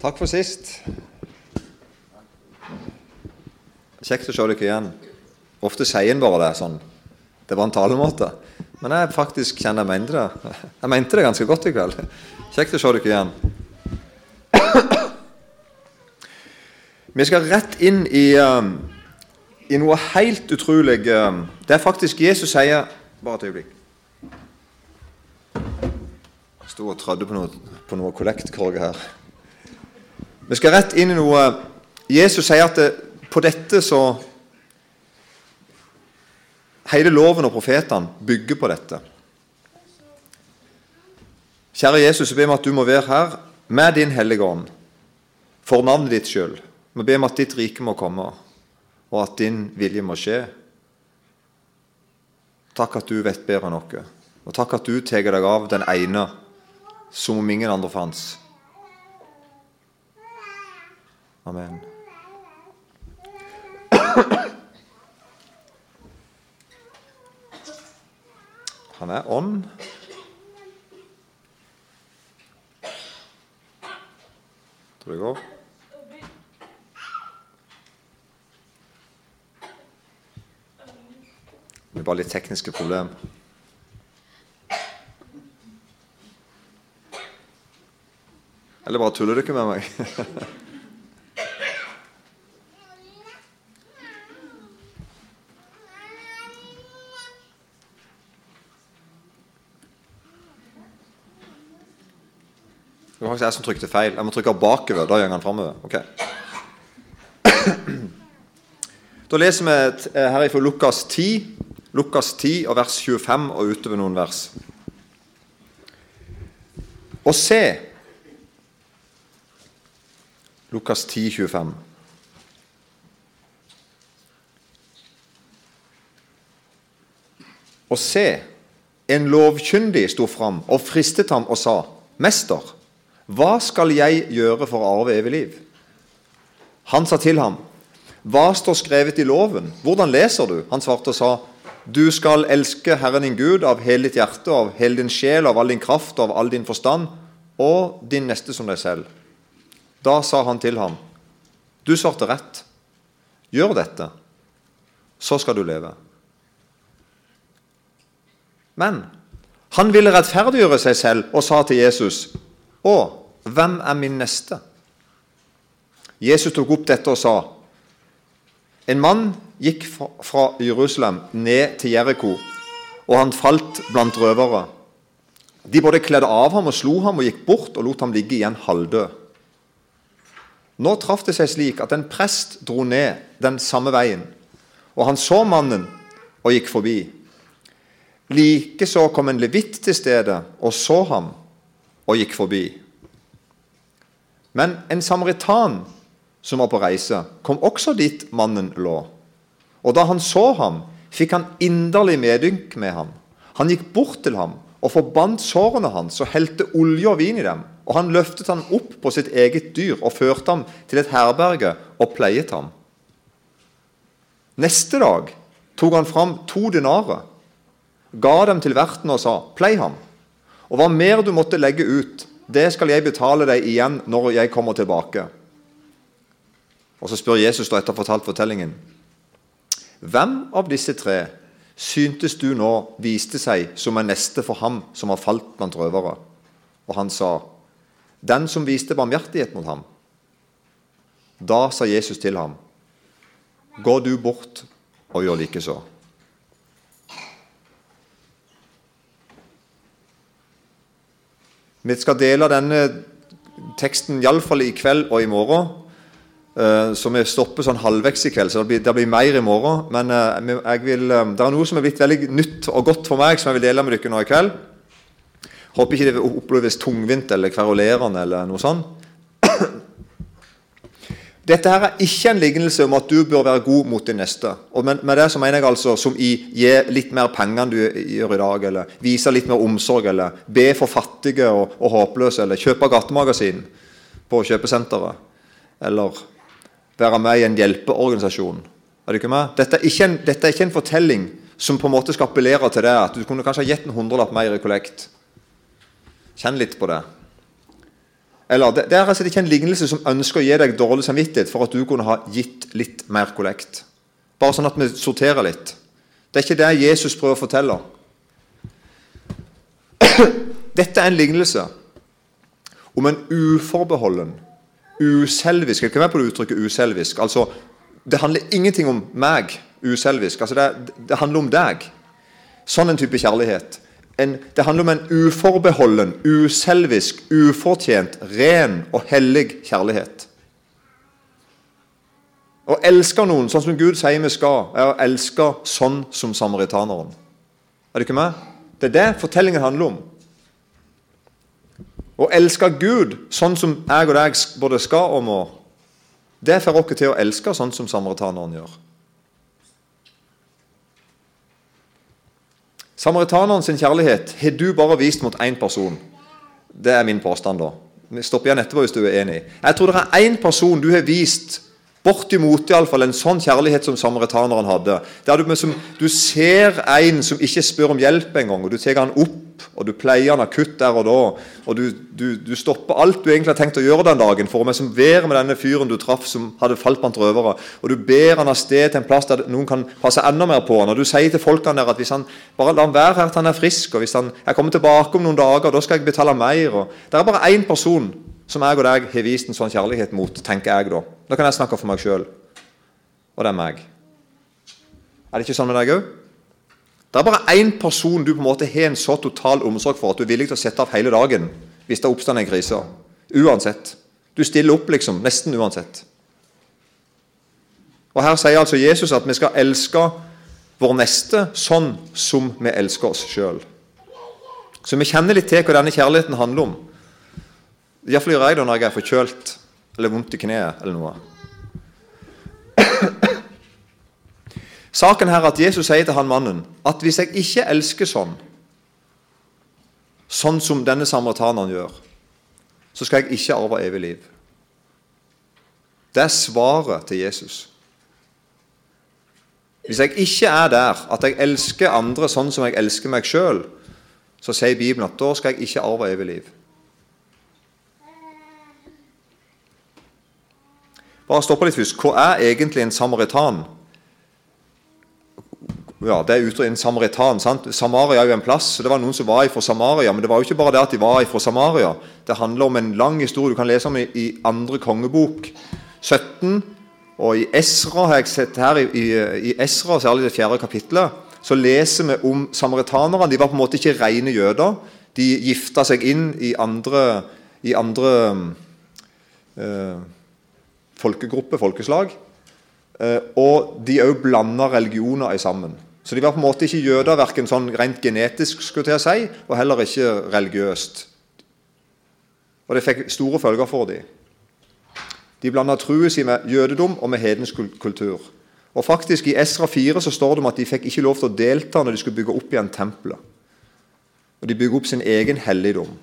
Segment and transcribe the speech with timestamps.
[0.00, 0.78] Takk for sist.
[4.00, 4.86] Kjekt å se dere igjen.
[5.60, 6.78] Ofte sier en bare det sånn.
[7.44, 8.30] Det var en talemåte.
[8.80, 10.54] Men jeg faktisk kjenner jeg mente det.
[10.80, 12.00] Jeg mente det ganske godt i kveld.
[12.56, 13.34] Kjekt å se dere igjen.
[17.20, 18.72] Vi skal rett inn i, um,
[19.68, 21.04] i noe helt utrolig.
[21.12, 22.88] Um, det er faktisk Jesus sier
[23.20, 23.72] Bare et øyeblikk.
[25.60, 27.52] Jeg sto og trødde på noe,
[27.84, 28.96] på noe kollektkorg her.
[30.50, 31.44] Vi skal rett inn i noe
[32.10, 32.88] Jesus sier at det,
[33.30, 34.02] på dette så
[36.90, 38.98] Hele loven og profetene bygger på dette.
[41.70, 43.36] Kjære Jesus, jeg ber om at du må være her
[43.70, 44.66] med din Hellige Ånd
[45.62, 46.58] for navnet ditt skyld.
[46.98, 48.26] Vi ber om at ditt rike må komme,
[49.06, 50.40] og at din vilje må skje.
[52.74, 54.04] Takk at du vet bedre enn noe,
[54.42, 56.26] og takk at du tar deg av den ene
[57.14, 58.39] som om ingen andre fantes.
[61.50, 61.80] Amen.
[68.92, 69.64] Han er ånd.
[75.02, 75.42] Tror det går.
[81.90, 83.10] Det er bare litt tekniske problem.
[88.86, 90.60] Eller bare tuller dere med meg?
[103.40, 104.14] faktisk jeg som trykte feil.
[104.16, 105.06] Jeg må trykke bakover.
[105.06, 105.74] Da går han framover.
[105.84, 106.02] Okay.
[109.30, 109.70] Da leser vi
[110.18, 111.46] eh, her fra Lukas 10,
[111.94, 114.40] Lukas 10 og vers 25 og utover noen vers.
[117.22, 117.78] Og se
[120.74, 121.70] Lukas 10, 25.
[127.90, 128.26] Og se,
[129.06, 131.84] en lovkyndig sto fram og fristet ham og sa,
[132.18, 132.79] Mester,
[133.30, 135.58] hva skal jeg gjøre for å arve evig liv?
[136.90, 137.58] Han sa til ham,
[138.20, 139.70] Hva står skrevet i loven?
[139.84, 140.56] Hvordan leser du?
[140.70, 141.30] Han svarte og sa,
[141.86, 145.58] Du skal elske Herren din Gud av hele ditt hjerte, av hele din sjel, av
[145.58, 147.06] all din kraft, av all din forstand,
[147.56, 149.06] og din neste som deg selv.
[150.02, 150.98] Da sa han til ham,
[151.84, 152.64] Du svarte rett.
[153.50, 154.10] Gjør dette,
[155.18, 155.94] så skal du leve.
[158.74, 159.02] Men
[159.74, 162.28] han ville rettferdiggjøre seg selv og sa til Jesus,
[162.82, 164.58] Å, hvem er min neste?
[166.20, 167.36] Jesus tok opp dette og sa,
[168.90, 169.28] En mann
[169.62, 172.34] gikk fra Jerusalem ned til Jeriko,
[173.06, 174.64] og han falt blant røvere.
[175.62, 178.38] De både kledde av ham og slo ham og gikk bort og lot ham ligge
[178.38, 179.16] igjen halvdød.
[180.80, 184.24] Nå traff det seg slik at en prest dro ned den samme veien,
[184.96, 185.84] og han så mannen
[186.40, 186.98] og gikk forbi.
[188.32, 191.32] Likeså kom en levitt til stedet og så ham
[192.08, 192.64] og gikk forbi.
[194.52, 195.80] Men en samaritan
[196.42, 199.04] som var på reise, kom også dit mannen lå.
[199.84, 200.82] Og da han så ham,
[201.14, 203.12] fikk han inderlig medynk med ham.
[203.58, 207.44] Han gikk bort til ham og forbandt sårene hans og helte olje og vin i
[207.44, 207.62] dem.
[207.90, 211.74] Og han løftet ham opp på sitt eget dyr og førte ham til et herberge
[211.98, 212.70] og pleiet ham.
[214.60, 215.32] Neste dag
[215.80, 217.24] tok han fram to dinarer,
[218.12, 219.94] ga dem til verten og sa:" Plei ham,
[220.68, 224.50] og hva mer du måtte legge ut, det skal jeg betale deg igjen når jeg
[224.52, 225.26] kommer tilbake.
[227.00, 228.74] Og Så spør Jesus da etter fortalt fortellingen.
[230.00, 231.26] Hvem av disse tre
[231.76, 236.16] syntes du nå viste seg som en neste for ham som har falt blant røvere?
[236.88, 237.38] Og han sa,
[238.20, 239.84] den som viste barmhjertighet mot ham.
[241.40, 242.56] Da sa Jesus til ham,
[243.80, 244.64] gå du bort
[245.14, 245.78] og gjør likeså.
[251.82, 252.80] Vi skal dele denne
[253.80, 255.70] teksten iallfall i kveld og i morgen.
[256.50, 259.44] Uh, så vi stopper sånn halvveis i kveld, så det blir, det blir mer i
[259.44, 259.86] morgen.
[259.94, 263.20] Men uh, vil, uh, det er noe som er blitt veldig nytt og godt for
[263.20, 264.52] meg, som jeg vil dele med dere nå i kveld.
[265.78, 268.98] Håper ikke det oppleves tungvint eller kverulerende eller noe sånt.
[271.50, 274.52] Dette her er ikke en lignelse om at du bør være god mot din neste.
[274.76, 277.78] Og med, det så mener jeg altså som i gi litt mer penger enn du
[277.80, 282.44] gjør i dag, eller vise litt mer omsorg, eller be for fattige og, og håpløse,
[282.44, 283.64] eller kjøpe gatemagasin
[284.30, 285.26] på kjøpesenteret,
[285.90, 286.22] eller
[287.00, 288.60] være med i en hjelpeorganisasjon.
[289.06, 289.56] Er du ikke med?
[289.58, 291.30] Dette er ikke, en, dette er ikke en fortelling
[291.60, 293.96] som på en måte skal appellere til det at du kunne kanskje ha gitt en
[293.96, 295.08] hundrelapp mer i kollekt.
[296.38, 297.02] Kjenn litt på det.
[298.50, 301.50] Eller det, det er altså ikke en lignelse som ønsker å gi deg dårlig samvittighet
[301.52, 303.84] for at du kunne ha gitt litt mer kollekt.
[304.42, 305.76] Bare sånn at vi sorterer litt.
[306.30, 307.76] Det er ikke det Jesus prøver å fortelle.
[310.80, 311.62] Dette er en lignelse
[312.98, 314.32] om en uforbeholden,
[315.00, 317.22] uselvisk Jeg kan være på det uttrykket 'uselvisk'.
[317.22, 317.46] altså
[318.04, 320.40] Det handler ingenting om meg, uselvisk.
[320.40, 321.86] altså det, det handler om deg.
[322.66, 323.80] Sånn en type kjærlighet
[324.20, 330.26] en, det handler om en uforbeholden, uselvisk, ufortjent, ren og hellig kjærlighet.
[332.70, 337.10] Å elske noen sånn som Gud sier vi skal, er å elske sånn som samaritaneren.
[337.90, 338.36] Er det ikke med?
[338.78, 339.96] Det er det fortellingen handler om.
[342.20, 345.40] Å elske Gud sånn som jeg og deg både skal og må,
[346.40, 348.78] det får oss til å elske sånn som samaritaneren gjør.
[353.00, 355.96] Samaritaneren sin kjærlighet har du bare vist mot én person.
[356.68, 357.70] Det er min påstand, da.
[358.26, 359.40] Stopp igjen etterpå hvis du er enig.
[359.62, 361.62] Jeg tror det er én person du har vist
[362.04, 364.94] Bortimot iallfall en sånn kjærlighet som samaritaneren hadde.
[365.26, 368.96] Der du, som, du ser en som ikke spør om hjelp engang, og du tar
[369.02, 369.39] han opp
[369.76, 371.16] og du pleier han akutt der og da.
[371.66, 374.64] og du, du, du, stopper alt du egentlig har tenkt å gjøre den dagen for
[374.64, 377.56] å som være med denne fyren du traff som hadde falt blant røvere.
[377.82, 380.64] Og du ber han av sted til en plass der noen kan passe enda mer
[380.66, 380.92] på han.
[380.92, 382.26] Og du sier til folkene der at hvis han
[382.58, 385.18] bare lar han være her til han er frisk, og hvis han jeg kommer tilbake
[385.18, 386.82] om noen dager, da skal jeg betale mer.
[386.82, 388.10] og Det er bare én person
[388.50, 391.04] som jeg og deg har vist en sånn kjærlighet mot, tenker jeg da.
[391.30, 392.26] Da kan jeg snakke for meg sjøl.
[393.38, 393.84] Og det er meg.
[395.30, 396.08] Er det ikke sånn med deg òg?
[397.10, 400.12] Det er bare én person du på en måte har en så total omsorg for
[400.12, 401.48] at du er villig til å sette av hele dagen
[401.88, 402.78] hvis det oppstår en krise.
[403.34, 403.96] Uansett.
[404.36, 405.18] Du stiller opp, liksom.
[405.24, 406.04] Nesten uansett.
[408.14, 410.04] Og Her sier altså Jesus at vi skal elske
[410.80, 413.58] vår neste sånn som vi elsker oss sjøl.
[414.86, 416.76] Så vi kjenner litt til hva denne kjærligheten handler om.
[418.08, 419.52] Iallfall gjør jeg det når jeg er forkjølt
[419.98, 421.12] eller vondt i kneet eller noe.
[424.92, 428.34] Saken her er at Jesus sier til han mannen at hvis jeg ikke elsker sånn,
[430.30, 431.92] sånn som denne samaritaneren gjør,
[432.94, 434.30] så skal jeg ikke arve evig liv.
[436.14, 437.68] Det er svaret til Jesus.
[439.86, 443.62] Hvis jeg ikke er der at jeg elsker andre sånn som jeg elsker meg sjøl,
[444.42, 446.50] så sier Bibelen at da skal jeg ikke arve evig liv.
[451.30, 451.94] Bare stoppe litt først.
[452.02, 453.62] Hva er egentlig en samaritan?
[456.00, 457.40] Ja, Det er ute en samaritan.
[457.40, 457.74] sant?
[457.74, 458.76] Samaria er jo en plass.
[458.76, 460.12] så Det var noen som var ifra Samaria.
[460.12, 461.94] Men det var jo ikke bare det at de var ifra Samaria.
[462.26, 463.50] Det handler om en lang historie.
[463.50, 465.50] Du kan lese om i, i andre kongebok
[466.00, 466.62] 17.
[467.18, 471.10] Og i Esra har jeg sett her, i, i Esra, særlig det fjerde kapittelet,
[471.42, 473.28] så leser vi om samaritanerne.
[473.30, 474.78] De var på en måte ikke rene jøder.
[475.14, 477.22] De gifta seg inn i andre,
[477.62, 478.54] i andre
[479.58, 480.00] eh,
[480.96, 482.16] folkegrupper, folkeslag.
[483.00, 485.76] Eh, og de òg blanda religioner sammen.
[486.10, 489.28] Så de var på en måte ikke jøder verken sånn rent genetisk skulle jeg si,
[489.46, 491.04] og heller ikke religiøst.
[492.66, 494.08] Og det fikk store følger for dem.
[495.38, 498.26] De blanda truet si med jødedom og med hedensk kultur.
[498.74, 501.30] Og faktisk I Esra 4 så står det om at de fikk ikke lov til
[501.30, 503.30] å delta når de skulle bygge opp igjen tempelet.
[504.42, 505.94] Og De bygger opp sin egen helligdom.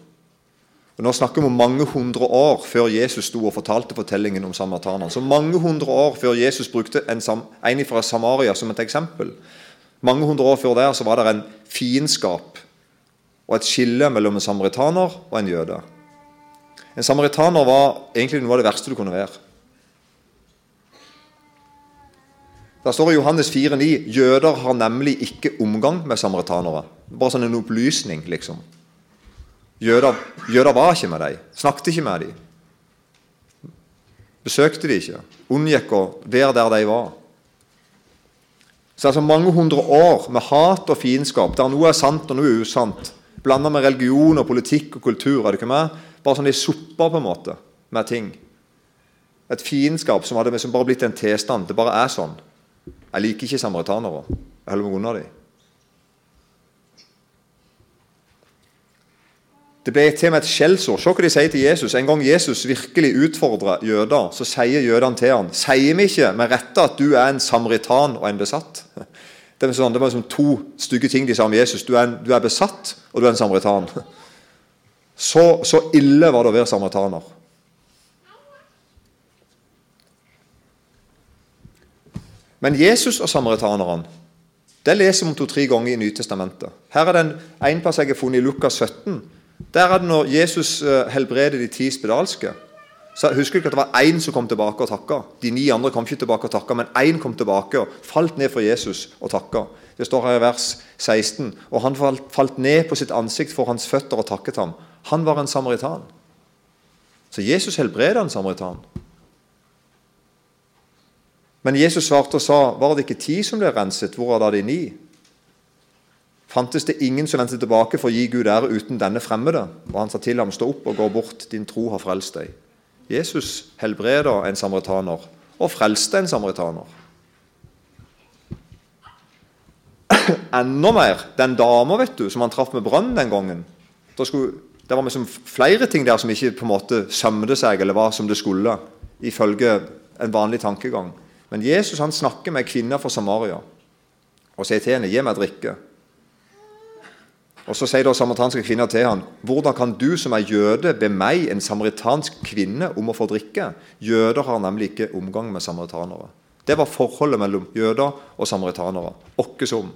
[0.97, 4.55] Og Nå snakker vi om mange hundre år før Jesus sto og fortalte fortellingen om
[4.55, 5.11] samaritanerne.
[5.11, 9.35] Så mange hundre år før Jesus brukte en, en fra Samaria som et eksempel.
[10.01, 12.59] Mange hundre år før der så var det en fiendskap
[13.47, 15.79] og et skille mellom en samaritaner og en jøde.
[16.97, 19.43] En samaritaner var egentlig noe av det verste du kunne være.
[22.87, 26.85] Der står i Johannes 4,9 jøder har nemlig ikke omgang med samaritanere.
[27.11, 28.61] Bare sånn en opplysning, liksom.
[29.83, 30.15] Jøder,
[30.49, 32.37] jøder var ikke med dem, snakket ikke med dem.
[34.47, 35.19] Besøkte de ikke.
[35.51, 37.11] Unngikk å være der de var.
[38.97, 42.49] Så altså Mange hundre år med hat og fiendskap, der noe er sant og noe
[42.49, 43.13] er usant,
[43.45, 46.03] blanda med religion og politikk og kultur, er det ikke med?
[46.27, 47.55] bare sånn i supper på en måte
[47.95, 48.27] med ting.
[49.47, 51.69] Et fiendskap som hadde liksom bare blitt en tilstand.
[51.69, 52.33] Det bare er sånn.
[52.87, 54.25] Jeg liker ikke samaritanere.
[54.27, 55.36] Jeg holder meg unna dem.
[59.87, 60.99] Det ble til med et skjellsord.
[60.99, 61.93] Se hva de sier til Jesus.
[61.95, 66.51] En gang Jesus virkelig utfordrer jøder, så sier jødene til ham Sier vi ikke med
[66.51, 68.81] rette at du er en samaritan og en besatt?
[69.57, 71.85] Det, sånn, det var to stygge ting de sa om Jesus.
[71.87, 73.87] Du er, en, du er besatt, og du er en samaritan.
[75.15, 77.31] Så, så ille var det å være samaritaner.
[82.59, 84.03] Men Jesus og samaritanerne
[84.83, 86.75] det leser vi om to-tre ganger i Nytestamentet.
[86.93, 87.33] Her er det en,
[87.71, 89.36] en plass jeg har funnet i Lukas 17
[89.73, 92.53] Der er det når Jesus eh, helbreder de ti spedalske.
[93.17, 95.23] Så Husker du ikke at det var én som kom tilbake og takka?
[95.41, 98.49] De ni andre kom ikke tilbake og takka, men én kom tilbake og falt ned
[98.53, 99.63] for Jesus og takka.
[99.97, 101.55] Det står her i vers 16.
[101.71, 101.97] Og han
[102.29, 104.75] falt ned på sitt ansikt for hans føtter og takket ham.
[105.09, 106.05] Han var en samaritan.
[107.31, 108.77] Så Jesus helbreda en samaritan.
[111.63, 114.51] Men Jesus svarte og sa, var det ikke ti som ble renset, hvor er da
[114.53, 114.81] de ni?
[116.47, 119.65] Fantes det ingen som vendte tilbake for å gi Gud ære uten denne fremmede?
[119.91, 122.53] Og han sa til ham, stå opp og gå bort, din tro har frelst deg.
[123.11, 125.19] Jesus helbreda en samaritaner,
[125.59, 126.87] og frelste en samaritaner.
[130.59, 133.65] Enda mer den dama vet du, som han traff med brønn den gangen.
[134.17, 137.95] Skulle, det var liksom flere ting der som ikke på en måte sømte seg, eller
[137.95, 138.77] var som det skulle,
[139.19, 139.81] ifølge
[140.23, 141.11] en vanlig tankegang.
[141.51, 143.59] Men Jesus han snakker med kvinner fra Samaria
[144.57, 145.75] og sier til henne 'Gi meg drikke'.
[147.67, 151.09] Og Så sier da samaritanske kvinner til han, 'Hvordan kan du som er jøde, be
[151.09, 156.29] meg, en samaritansk kvinne, om å få drikke?' Jøder har nemlig ikke omgang med samaritanere.
[156.67, 159.13] Det var forholdet mellom jøder og samaritanere.
[159.37, 159.91] Åkke som.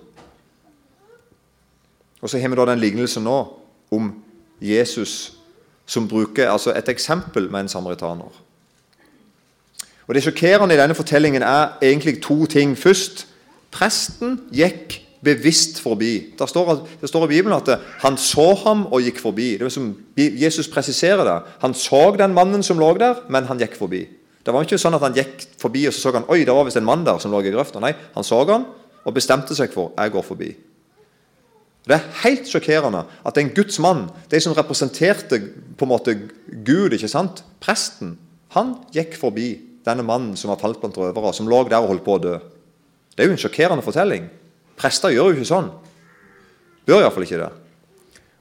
[2.21, 3.47] Og så har vi da den lignelsen nå
[3.91, 4.23] om
[4.61, 5.33] Jesus
[5.85, 8.31] som bruker altså et eksempel med en samaritaner.
[10.07, 12.77] Og Det sjokkerende i denne fortellingen er egentlig to ting.
[12.77, 13.27] Først
[13.71, 16.33] presten gikk bevisst forbi.
[16.37, 17.69] Det står, det står, i Bibelen at
[18.01, 19.51] han så ham og gikk forbi.
[19.59, 21.37] Det er som Jesus presiserer det.
[21.61, 24.05] Han så den mannen som lå der, men han gikk forbi.
[24.41, 26.65] Det var ikke sånn at han gikk forbi og så så han, oi, det var
[26.65, 27.81] visst en mann der som lå i grøfta.
[27.83, 28.65] Nei, han så han
[29.01, 30.49] og bestemte seg for jeg går forbi.
[31.85, 35.39] Det er helt sjokkerende at en Guds mann, de som representerte
[35.77, 36.13] på en måte
[36.65, 37.43] Gud, ikke sant?
[37.61, 38.17] presten,
[38.53, 39.53] han gikk forbi
[39.85, 42.35] denne mannen som var falt blant røvere, som lå der og holdt på å dø.
[43.15, 44.27] Det er jo en sjokkerende fortelling.
[44.81, 45.69] Prester gjør jo ikke sånn.
[46.89, 47.51] Bør iallfall ikke det.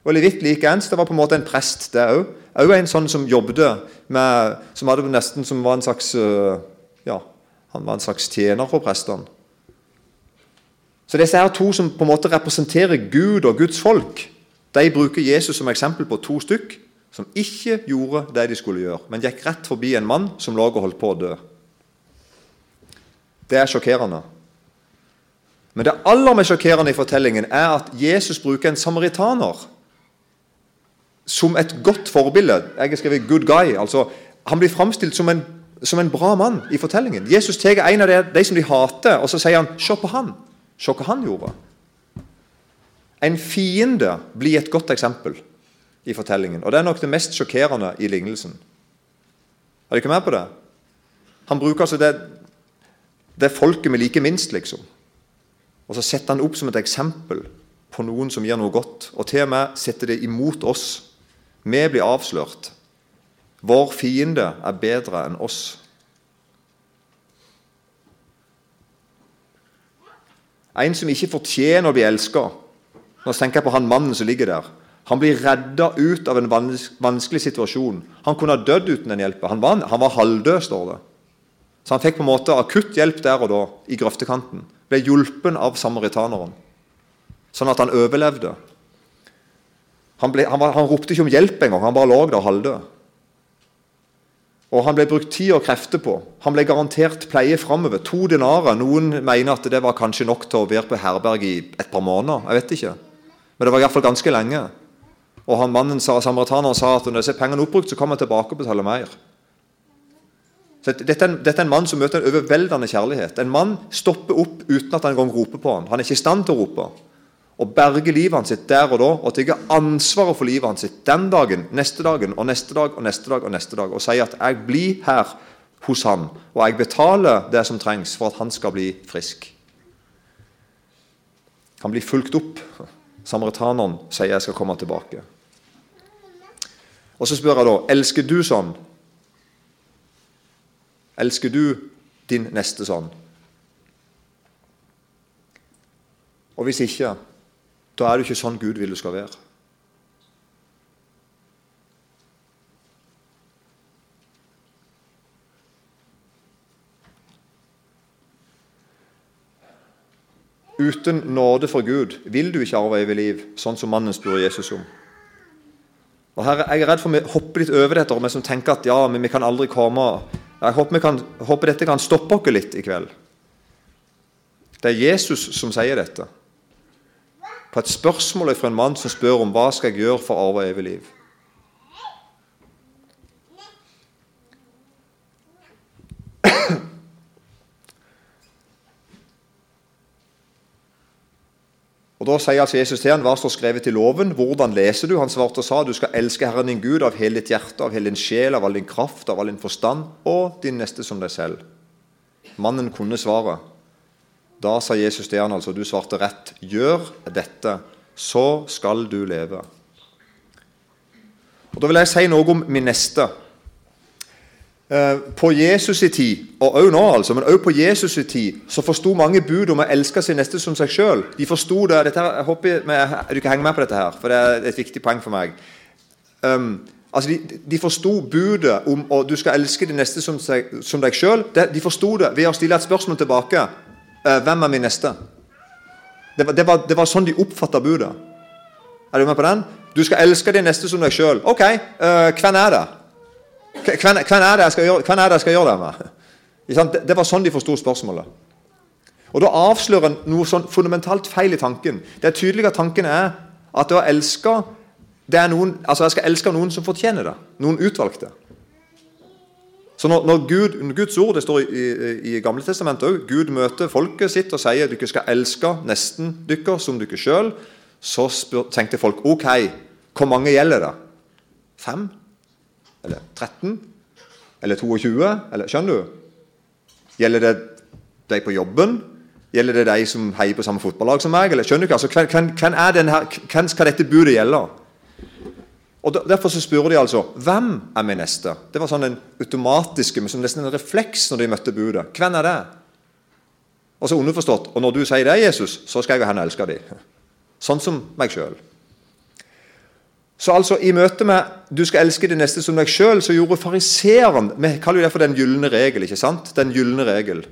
[0.01, 2.23] Og Levitt likeens, det var på en måte en prest, det òg.
[2.61, 3.61] Òg en sånn som jobbet
[4.11, 6.57] med Som hadde nesten som var en slags øh,
[7.07, 7.21] Ja,
[7.71, 9.23] han var en slags tjener for prestene.
[11.07, 14.25] Så disse her to som på en måte representerer Gud og Guds folk,
[14.75, 16.77] de bruker Jesus som eksempel på to stykk
[17.11, 20.69] som ikke gjorde det de skulle gjøre, men gikk rett forbi en mann som lå
[20.69, 21.33] og holdt på å dø.
[23.51, 24.21] Det er sjokkerende.
[25.73, 29.67] Men det aller mest sjokkerende i fortellingen er at Jesus bruker en samaritaner
[31.25, 32.63] som et godt forbilde.
[32.77, 33.79] Jeg har skrevet 'good guy'.
[33.79, 34.09] altså
[34.47, 35.45] Han blir framstilt som en,
[35.83, 37.31] som en bra mann i fortellingen.
[37.31, 40.07] Jesus tar en av de, de som de hater, og så sier han 'se på
[40.07, 40.33] han'.
[40.77, 41.51] Se hva han gjorde.
[43.21, 45.35] En fiende blir et godt eksempel
[46.05, 46.63] i fortellingen.
[46.63, 48.53] Og Det er nok det mest sjokkerende i lignelsen.
[49.91, 50.45] Er dere med på det?
[51.45, 52.21] Han bruker altså det,
[53.41, 54.79] det folket vi liker minst, liksom.
[55.91, 57.43] Og så setter han opp som et eksempel
[57.91, 59.09] på noen som gjør noe godt.
[59.19, 60.85] Og til og med setter det imot oss.
[61.67, 62.71] Vi blir avslørt.
[63.59, 65.59] Vår fiende er bedre enn oss.
[70.79, 72.47] En som ikke fortjener å bli elska.
[73.27, 74.73] Nå tenker jeg på han mannen som ligger der.
[75.11, 76.47] Han blir redda ut av en
[77.03, 77.99] vanskelig situasjon.
[78.23, 79.51] Han kunne ha dødd uten den hjelpa.
[79.51, 80.99] Han han var halvdød, står det.
[81.83, 84.63] Så han fikk på en måte akutt hjelp der og da, i grøftekanten.
[84.91, 86.51] Ble hjulpen av samaritaneren,
[87.55, 88.53] sånn at han overlevde.
[90.21, 92.89] Han, ble, han, var, han ropte ikke om hjelp engang, han bare lå der halvdød.
[94.71, 96.13] Og han ble brukt tid og krefter på.
[96.45, 97.99] Han ble garantert pleie framover.
[98.07, 98.77] To denarer.
[98.79, 102.03] Noen mener at det var kanskje nok til å være på herberg i et par
[102.05, 102.45] måneder.
[102.47, 102.93] Jeg vet ikke.
[103.57, 104.61] Men det var iallfall ganske lenge.
[105.43, 108.23] Og han mannen sa, samaritaneren sa at når disse pengene er oppbrukt, så kommer han
[108.23, 109.11] tilbake og betaler mer.
[110.81, 113.37] Dette, er en, dette er en mann som møter en overveldende kjærlighet.
[113.39, 115.87] En mann stopper opp uten at han engang roper på han.
[115.91, 116.89] Han er ikke i stand til å rope
[117.61, 121.03] og berge livet hans sitt der og da, og tar ansvaret for livet hans sitt
[121.05, 124.23] den dagen, neste dagen og neste dag og neste dag og neste dag, og sier
[124.23, 125.37] at 'jeg blir her
[125.81, 129.51] hos han, og jeg betaler det som trengs for at han skal bli frisk'.
[131.81, 132.59] Han blir fulgt opp.
[133.23, 135.21] Samaritaneren sier 'jeg skal komme tilbake'.
[137.19, 138.75] Og Så spør jeg da elsker du sånn.
[141.21, 141.65] Elsker du
[142.29, 143.11] din neste sånn?
[146.57, 147.15] Og hvis ikke
[147.99, 149.37] da er du ikke sånn Gud vil du skal være.
[160.81, 164.71] Uten nåde fra Gud vil du ikke arve evig liv, sånn som mannen spør Jesus
[164.73, 164.81] om.
[166.39, 168.73] Og her, Jeg er redd for vi hopper litt over dette, og vi som tenker
[168.73, 170.23] at ja, men vi kan aldri komme
[170.61, 173.09] Jeg håper, kan, håper dette kan stoppe oss litt i kveld.
[174.81, 176.27] Det er Jesus som sier dette.
[177.71, 180.49] på et spørsmål fra en mann som spør om hva skal jeg gjøre for å
[180.49, 181.05] arve evig liv.
[192.21, 194.35] Og Da sier altså Jesus til han, hva står skrevet i loven?
[194.37, 195.15] Hvordan leser du?
[195.17, 197.95] Han svarte og sa du skal elske Herren din Gud av hele ditt hjerte, av
[197.95, 201.17] hele din sjel, av all din kraft, av all din forstand, og din neste som
[201.17, 201.63] deg selv.
[202.61, 203.65] Mannen kunne svaret.
[204.61, 206.53] Da sa Jesus til han altså, du svarte rett.
[206.61, 207.79] Gjør dette,
[208.13, 209.63] så skal du leve.
[211.73, 213.31] Og Da vil jeg si noe om min neste.
[214.91, 218.53] Eh, på Jesus' i tid, og også nå altså, men også på Jesus' i tid,
[218.67, 221.23] så forsto mange bud om å elske sin neste som seg sjøl.
[221.37, 222.81] De forsto det dette Jeg håper
[223.33, 225.55] du kan henge med på dette, her, for det er et viktig poeng for meg.
[226.43, 226.81] Um,
[227.13, 227.39] altså De,
[227.71, 231.47] de forsto budet om å du skal elske din neste som, seg, som deg sjøl.
[231.55, 233.67] De forsto det ved å stille et spørsmål tilbake.
[234.27, 235.15] Uh, hvem er min neste?
[236.35, 238.11] Det var, det var, det var sånn de oppfatta budet.
[239.13, 239.63] Er du med på den?
[239.95, 241.39] Du skal elske din neste som deg sjøl.
[241.47, 242.89] Ok, uh, hvem er det?
[243.85, 246.09] Hvem, er jeg skal gjøre, hvem er det jeg skal gjøre det med?
[247.07, 248.27] Det, var sånn de forsto spørsmålet.
[249.31, 252.01] Og Da avslører en noe sånn fundamentalt feil i tanken.
[252.21, 253.31] Det er tydelig at tanken er
[253.71, 254.61] at å elske
[255.31, 257.33] det er noen, altså Jeg skal elske noen som fortjener det.
[257.63, 258.31] Noen utvalgte.
[260.01, 263.51] Så når, når Gud, Guds ord det står i, i, i Gamle Testamentet òg Gud
[263.53, 267.53] møter folket sitt og sier dere skal elske nesten dere som dere sjøl,
[268.01, 269.45] så spør, tenkte folk OK,
[270.17, 270.91] hvor mange gjelder det?
[271.79, 272.07] Fem?
[273.05, 273.79] Eller 13?
[274.61, 275.13] Eller 22?
[275.53, 276.97] Eller, skjønner du?
[277.21, 277.55] Gjelder det
[278.29, 278.99] de på jobben?
[279.51, 281.51] Gjelder det de som heier på samme fotballag som meg?
[281.51, 281.99] Eller, skjønner du ikke?
[281.99, 284.61] Altså, hvem, hvem, denne, hvem skal dette budet gjelde?
[286.01, 288.55] Og Derfor så spør de altså hvem er min neste.
[288.73, 292.07] Det var sånn en automatisk, som nesten en refleks når de møtte budet.
[292.17, 292.59] Hvem er det?
[294.01, 296.65] Og så underforstått og når du sier det, Jesus, så skal jeg og henne elske
[296.65, 297.01] dem.
[297.61, 298.55] Sånn som meg sjøl.
[300.41, 303.57] Så altså i møte med 'du skal elske de neste som deg sjøl', så gjorde
[303.57, 306.03] fariseeren Vi kaller jo det for den gylne regel.
[306.03, 306.55] ikke sant?
[306.55, 307.45] Den gylne regel.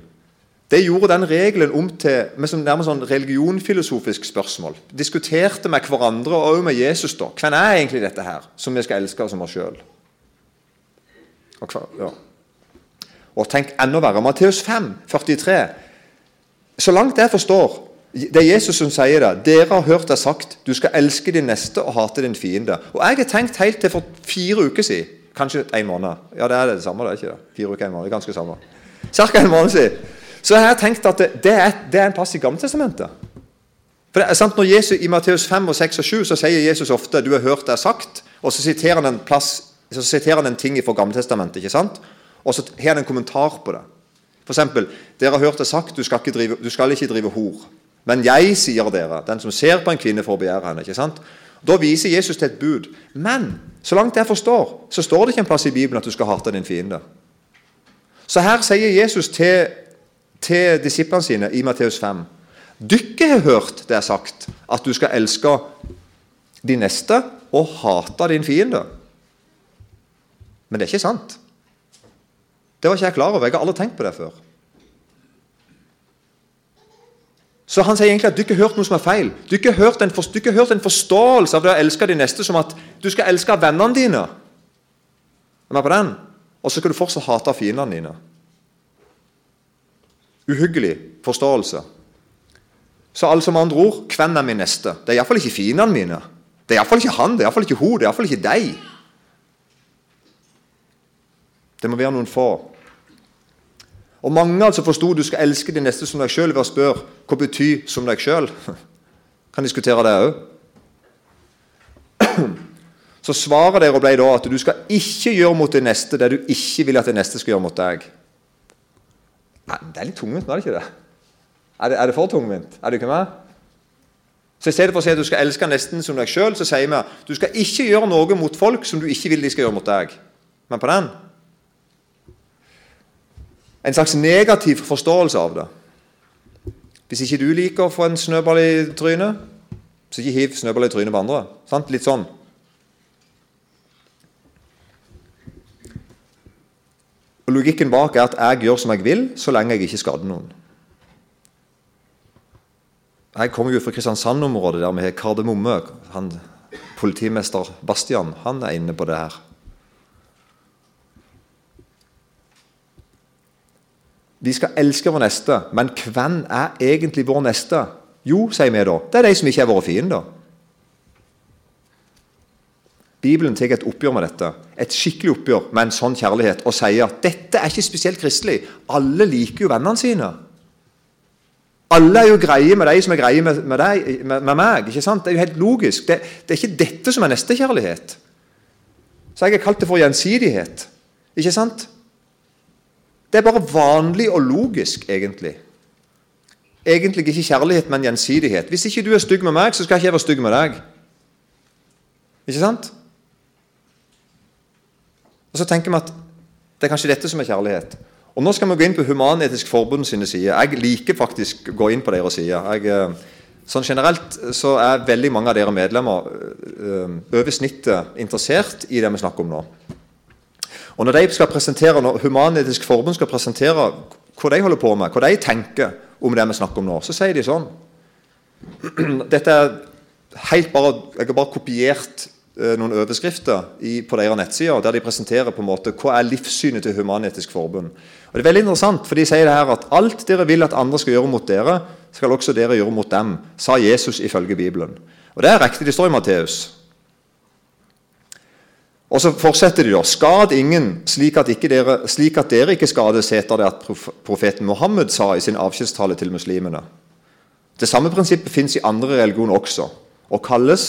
[0.70, 4.74] Det gjorde den regelen om til med sånn, nærmest sånn religionfilosofisk spørsmål.
[4.98, 7.14] Diskuterte med hverandre og også med Jesus.
[7.14, 7.24] da.
[7.24, 9.76] Hvem er egentlig dette her, som vi skal elske som oss sjøl?
[11.60, 12.10] Og, ja.
[13.36, 14.22] og tenk enda verre.
[14.22, 15.68] Matteus 5, 43.
[16.78, 19.44] Så langt jeg forstår, det er Jesus som sier det.
[19.46, 22.78] Dere har hørt det sagt du skal elske din neste og hate din fiende.
[22.92, 26.56] Og Jeg har tenkt helt til for fire uker siden, kanskje en måned Ja, det
[26.56, 27.56] er det samme, det er ikke det?
[27.56, 28.54] Fire uker, en måned, er ganske samme.
[29.12, 29.92] Cirka en måned siden.
[30.42, 33.08] Så jeg har tenkt at det, er, det er, en plass i Gammeltestamentet.
[34.12, 36.68] For det er sant, når Jesus I Matteus 5, og 6 og 7 så sier
[36.68, 40.36] Jesus ofte 'du har hørt det sagt', og så siterer han en, plass, så siterer
[40.36, 41.56] han en ting fra Gammeltestamentet.
[41.56, 42.00] ikke sant?
[42.44, 43.80] Og så har han en kommentar på det.
[44.44, 44.86] For eksempel,
[45.20, 47.66] 'Dere har hørt det sagt, du skal ikke drive, du skal ikke drive hor'.
[48.04, 50.84] Men jeg sier dere, den som ser på en kvinne for å begjære henne.
[50.84, 51.20] ikke sant?
[51.66, 52.88] Da viser Jesus til et bud.
[53.14, 56.12] Men så langt jeg forstår, så står det ikke en plass i Bibelen at du
[56.14, 57.00] skal hate din fiende.
[58.26, 59.66] Så her sier Jesus til,
[60.40, 62.24] til disiplene sine i Matteus 5
[62.80, 65.50] Dere har hørt det er sagt, at du skal elske
[66.64, 67.18] de neste
[67.52, 68.80] og hate din fiende.
[70.70, 71.36] Men det er ikke sant.
[72.80, 73.44] Det var ikke jeg klar over.
[73.44, 74.32] Jeg har aldri tenkt på det før.
[77.70, 79.28] Så han sier egentlig at du ikke har hørt noe som er feil.
[79.46, 82.42] Du ikke har hørt en, ikke hørt en forståelse av det å elske de neste
[82.46, 84.24] som at du skal elske vennene dine.
[85.70, 86.10] Er på den?
[86.66, 88.16] Og så skal du fortsatt hate fiendene dine.
[90.50, 91.84] Uhyggelig forståelse.
[93.14, 94.96] Så altså med andre ord hvem er min neste?
[95.06, 96.18] Det er iallfall ikke fiendene mine.
[96.66, 98.66] Det er iallfall ikke han, det er iallfall ikke hun, det er iallfall ikke deg.
[101.80, 102.48] Det må være noen få.
[104.22, 107.04] Og Mange altså forsto du skal elske de neste som deg sjøl ved å spørre
[107.28, 108.50] hva betyr 'som deg sjøl'.
[109.54, 110.34] Kan diskutere det òg.
[113.22, 116.38] Så svaret deres ble da at du skal ikke gjøre mot det neste det du
[116.48, 118.04] ikke vil at det neste skal gjøre mot deg.
[119.68, 120.86] Nei, Det er litt tungvint, er det ikke det?
[121.80, 122.78] Er det, er det for tungvint?
[122.82, 123.26] Er du ikke med?
[124.60, 126.66] Så I stedet for å si at du skal elske nesten som deg sjøl, så
[126.68, 129.64] sier vi du skal ikke gjøre noe mot folk som du ikke vil de skal
[129.64, 130.12] gjøre mot deg.
[130.68, 131.08] Men på den
[133.84, 135.66] en slags negativ forståelse av det.
[137.08, 139.40] Hvis ikke du liker å få en snøball i trynet,
[140.10, 141.40] så ikke hiv snøball i trynet på andre.
[141.70, 141.90] Sant?
[141.90, 142.26] Litt sånn.
[147.50, 150.28] Og Logikken bak er at jeg gjør som jeg vil, så lenge jeg ikke skader
[150.28, 150.52] noen.
[153.34, 155.80] Jeg kommer jo fra Kristiansand-området, der vi har Kardemomme.
[156.14, 156.30] Han,
[156.98, 159.38] politimester Bastian han er inne på det her.
[164.40, 167.84] Vi skal elske vår neste, men hvem er egentlig vår neste?
[168.24, 168.96] Jo, sier vi da.
[169.12, 170.28] Det er de som ikke er våre fiender.
[173.20, 174.48] Bibelen tar et oppgjør med dette,
[174.80, 178.62] et skikkelig oppgjør med en sånn kjærlighet, og sier at dette er ikke spesielt kristelig.
[178.88, 180.30] Alle liker jo vennene sine.
[181.92, 184.88] Alle er jo greie med de som er greie med, med, deg, med, med meg.
[184.88, 185.24] ikke sant?
[185.24, 186.06] Det er jo helt logisk.
[186.08, 188.16] Det, det er ikke dette som er nestekjærlighet.
[189.34, 190.86] Så jeg har kalt det for gjensidighet.
[191.36, 191.88] Ikke sant?
[193.32, 195.54] Det er bare vanlig og logisk, egentlig.
[196.86, 198.68] Egentlig ikke kjærlighet, men gjensidighet.
[198.68, 200.80] Hvis ikke du er stygg med meg, så skal ikke jeg være stygg med deg.
[202.46, 202.92] Ikke sant?
[205.52, 206.12] Og Så tenker vi at
[206.80, 207.98] det er kanskje dette som er kjærlighet.
[208.34, 210.54] Og Nå skal vi gå inn på Human-Etisk Forbund sine sider.
[210.54, 212.62] Jeg liker faktisk å gå inn på deres sider.
[212.72, 213.12] Jeg, eh,
[213.66, 219.12] sånn Generelt så er veldig mange av dere medlemmer øh, over snittet interessert i det
[219.12, 219.64] vi snakker om nå.
[221.00, 223.86] Og Når de skal presentere, når Human-Etisk Forbund skal presentere
[224.40, 227.16] hva de holder på med, hva de tenker om det vi snakker om nå, så
[227.16, 227.64] sier de sånn
[229.32, 229.70] Dette er
[230.50, 232.28] helt bare, Jeg har bare kopiert
[232.60, 236.26] Eh, noen overskrifter i, på deres nettsider der de presenterer på en måte hva er
[236.26, 237.92] livssynet til Human-Etisk Forbund.
[237.94, 240.74] Og Det er veldig interessant, for de sier det her at alt dere vil at
[240.76, 241.78] andre skal gjøre mot dere,
[242.12, 244.92] skal også dere gjøre mot dem, sa Jesus ifølge Bibelen.
[245.36, 246.79] Og Det er riktig, det står i Matteus.
[249.10, 250.04] Og så fortsetter de da.
[250.06, 253.86] Skad ingen, slik at, dere, slik at dere ikke skades, heter det at
[254.26, 256.84] profeten Mohammed sa i sin avskjedstale til muslimene.
[257.80, 259.88] Det samme prinsippet fins i andre religioner også,
[260.30, 260.84] og kalles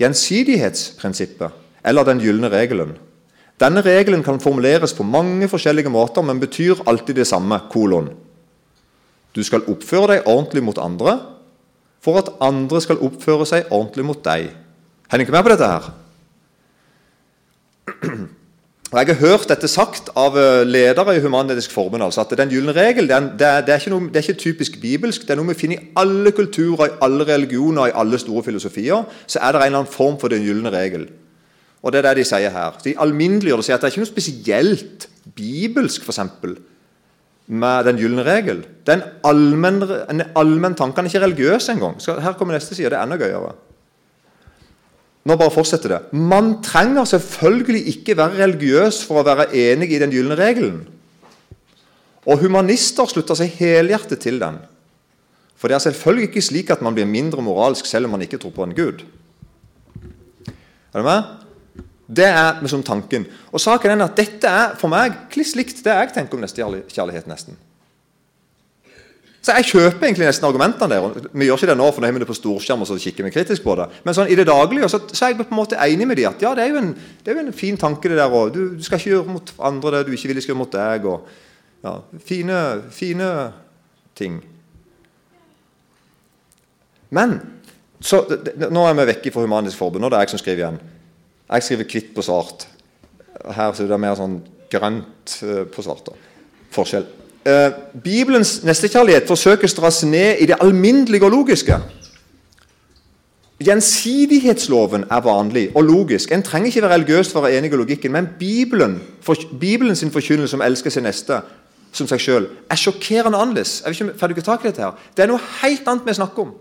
[0.00, 1.54] gjensidighetsprinsippet,
[1.86, 2.96] eller den gylne regelen.
[3.60, 7.60] Denne regelen kan formuleres på mange forskjellige måter, men betyr alltid det samme.
[7.70, 8.08] kolon.
[9.36, 11.20] Du skal oppføre deg ordentlig mot andre
[12.00, 14.50] for at andre skal oppføre seg ordentlig mot deg.
[15.10, 15.90] Henger ikke med på dette her?
[18.90, 22.02] Og Jeg har hørt dette sagt av eh, ledere i Human-Etisk Forbund.
[22.02, 25.22] altså at Den gylne regel er, det, det, er noe, det er, ikke typisk bibelsk.
[25.22, 29.06] Det er noe vi finner i alle kulturer, i alle religioner, i alle store filosofier.
[29.30, 31.06] Så er det en eller annen form for den gylne regel.
[31.82, 32.82] Og det er det de sier her.
[32.82, 36.58] De alminneliggjør det sier at det er ikke noe spesielt bibelsk for eksempel,
[37.46, 38.64] med den gylne regel.
[38.86, 40.96] Det er en allmenn, en tanke.
[40.98, 41.96] Den er ikke religiøs engang.
[42.26, 42.90] Her kommer neste side.
[42.90, 43.54] Det er enda gøyere.
[45.28, 46.00] Nå bare fortsetter det.
[46.16, 50.80] Man trenger selvfølgelig ikke være religiøs for å være enig i den gylne regelen.
[52.28, 54.58] Og humanister slutter seg helhjertet til den.
[55.60, 58.40] For det er selvfølgelig ikke slik at man blir mindre moralsk selv om man ikke
[58.40, 59.04] tror på en gud.
[60.90, 61.36] Er du med?
[62.10, 63.26] Det er liksom tanken.
[63.52, 67.28] Og saken er at Dette er for meg kliss likt det jeg tenker om nestekjærlighet.
[67.28, 67.60] nesten.
[69.40, 71.28] Så Jeg kjøper egentlig nesten argumentene der.
[71.32, 73.24] Vi gjør ikke det nå, for nå har vi det på storskjerm og så kikker
[73.24, 73.86] vi kritisk på det.
[74.04, 76.26] Men sånn i det daglige så, så, er jeg på en måte enig med de
[76.28, 76.90] at ja, det er jo en,
[77.24, 78.28] er jo en fin tanke, det der.
[78.28, 78.52] òg.
[78.52, 81.06] du, du, skal ikke gjøre mot andre det du ikke vil skal gjøre mot deg.
[81.08, 81.94] og ja,
[82.28, 82.58] Fine,
[82.92, 83.30] fine
[84.20, 84.36] ting.
[87.08, 87.38] Men
[88.00, 90.04] så, det, Nå er vi vekke fra Humanisk Forbund.
[90.04, 90.82] Er det jeg som skriver igjen.
[91.48, 92.68] Jeg skriver hvitt på svart.
[93.56, 94.36] Her så det er mer sånn
[94.70, 96.12] grønt eh, på svart.
[96.76, 97.08] Forskjell
[97.50, 97.72] eh,
[98.04, 101.78] Bibelens nestekjærlighet forsøkes dras ned i det alminnelige og logiske.
[103.60, 106.32] Gjensidighetsloven er vanlig og logisk.
[106.32, 109.96] En trenger ikke være religiøs for å være enig i logikken, men Bibelen, for, Bibelen
[109.96, 111.42] sin forkynnelse om å elske sin neste
[111.92, 113.80] som seg sjøl er sjokkerende annerledes.
[113.84, 115.06] Jeg vet ikke, ikke tak i dette her?
[115.16, 116.54] Det er noe helt annet vi snakker om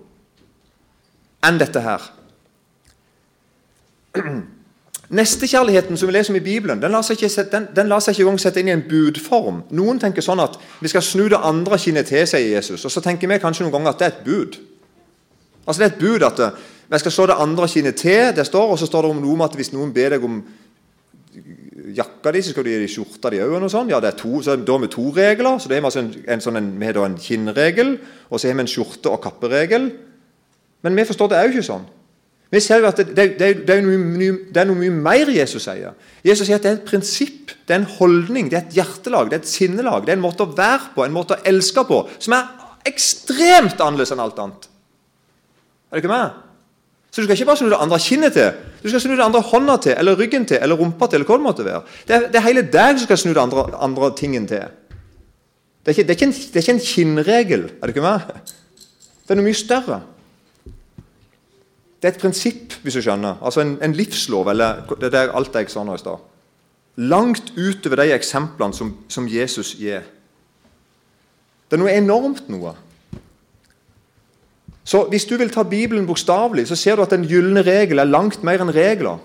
[1.47, 2.08] enn dette her.
[5.10, 8.13] Nestekjærligheten som vi leser om i Bibelen, den lar seg ikke, den, den lar seg
[8.13, 9.63] ikke engang sette inn i en budform.
[9.74, 12.86] Noen tenker sånn at vi skal snu det andre kinnet til, sier Jesus.
[12.86, 14.60] Og så tenker vi kanskje noen ganger at det er et bud.
[15.65, 18.36] Altså Det er et bud at eh, vi skal slå det andre kinnet til.
[18.36, 20.43] det står, Og så står det om noe om at hvis noen ber deg om
[21.95, 23.65] jakka di, så skal du gi dem skjorta di òg.
[23.89, 25.58] Ja, det er to, så da har vi to regler.
[25.58, 27.98] så det er altså en, en, sånn har en kinnregel,
[28.30, 29.91] og så har vi en skjorte- og kapperegel.
[30.82, 31.86] Men vi forstår det er jo ikke sånn.
[32.49, 33.97] Vi ser jo at det, det, det, er noe,
[34.49, 35.93] det, er noe, mye mer Jesus sier.
[36.25, 39.29] Jesus sier at det er et prinsipp, det er en holdning, det er et hjertelag,
[39.29, 40.07] det er et sinnelag.
[40.07, 42.49] Det er en måte å være på, en måte å elske på, som er
[42.89, 44.65] ekstremt annerledes enn alt annet.
[45.89, 46.41] Er det ikke med?
[47.09, 49.41] Så Du skal ikke bare snu det andre kinnet til, du skal snu det andre
[49.45, 51.21] hånda til, eller ryggen til, eller rumpa til.
[51.21, 51.81] eller hva Det måtte være.
[52.07, 54.65] Det er, er hele deg som skal snu det andre, andre tingen til.
[55.85, 57.63] Er, ikke, det, er ikke en, det er ikke en kinnregel.
[57.81, 58.53] Er det ikke med?
[59.25, 60.01] Det er noe mye større.
[61.99, 63.39] Det er et prinsipp, hvis du skjønner.
[63.43, 64.47] Altså en, en livslov.
[64.47, 66.21] eller det er alt jeg sa nå i stad.
[66.99, 70.05] Langt utover de eksemplene som, som, Jesus gir.
[71.67, 72.73] Det er noe enormt noe.
[74.83, 78.09] Så Hvis du vil ta Bibelen bokstavelig, så ser du at den gylne regel er
[78.09, 79.19] langt mer enn regler.